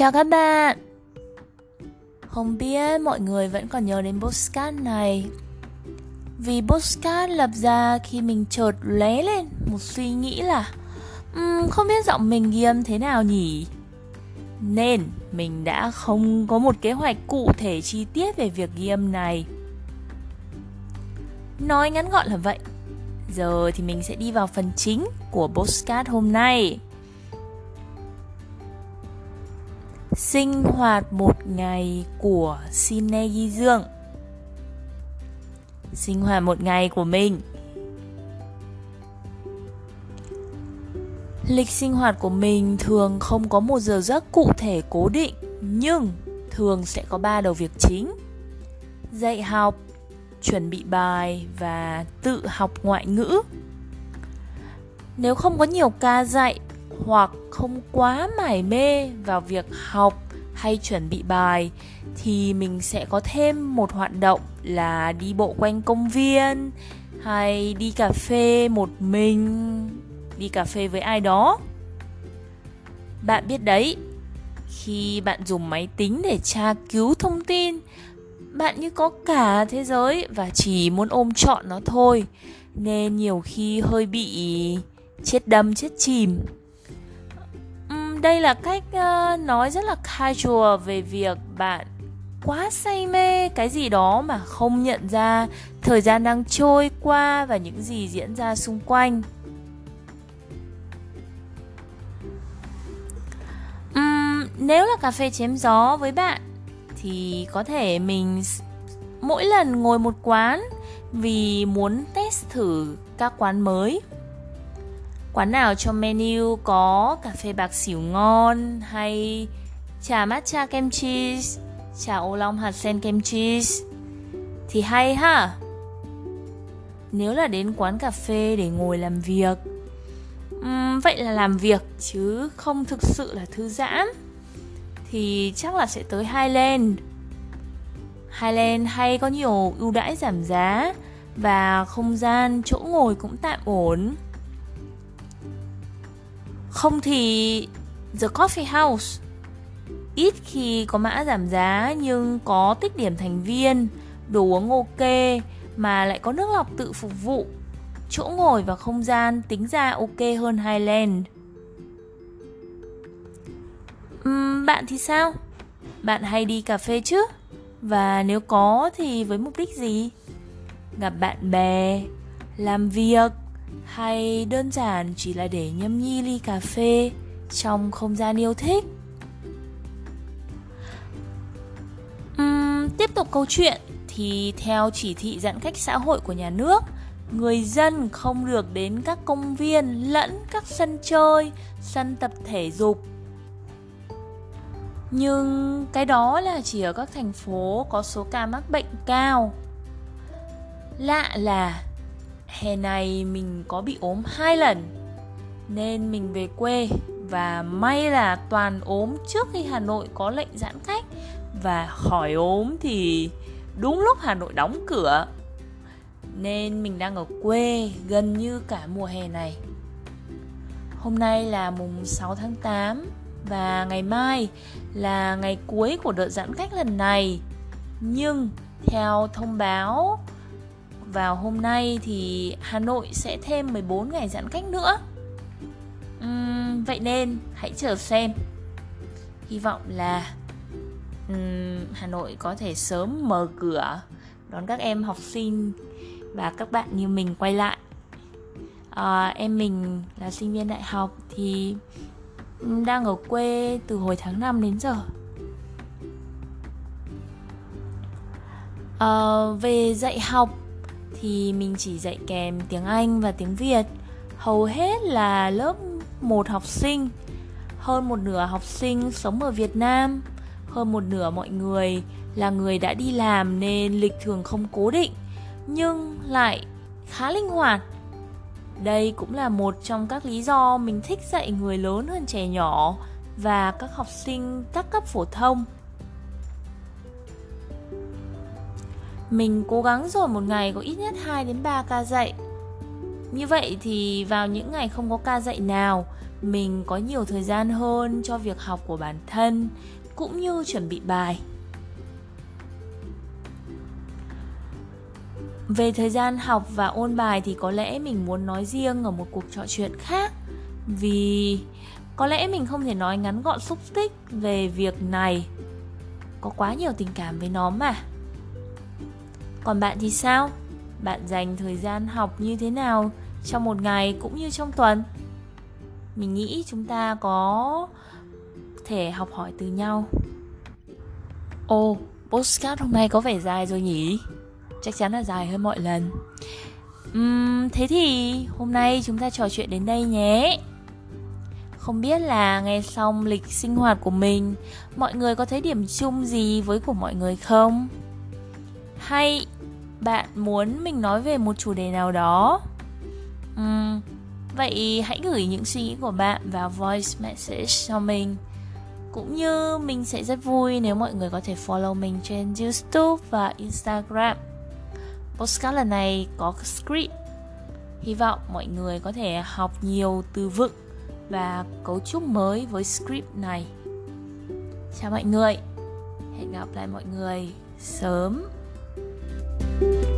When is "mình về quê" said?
206.10-206.88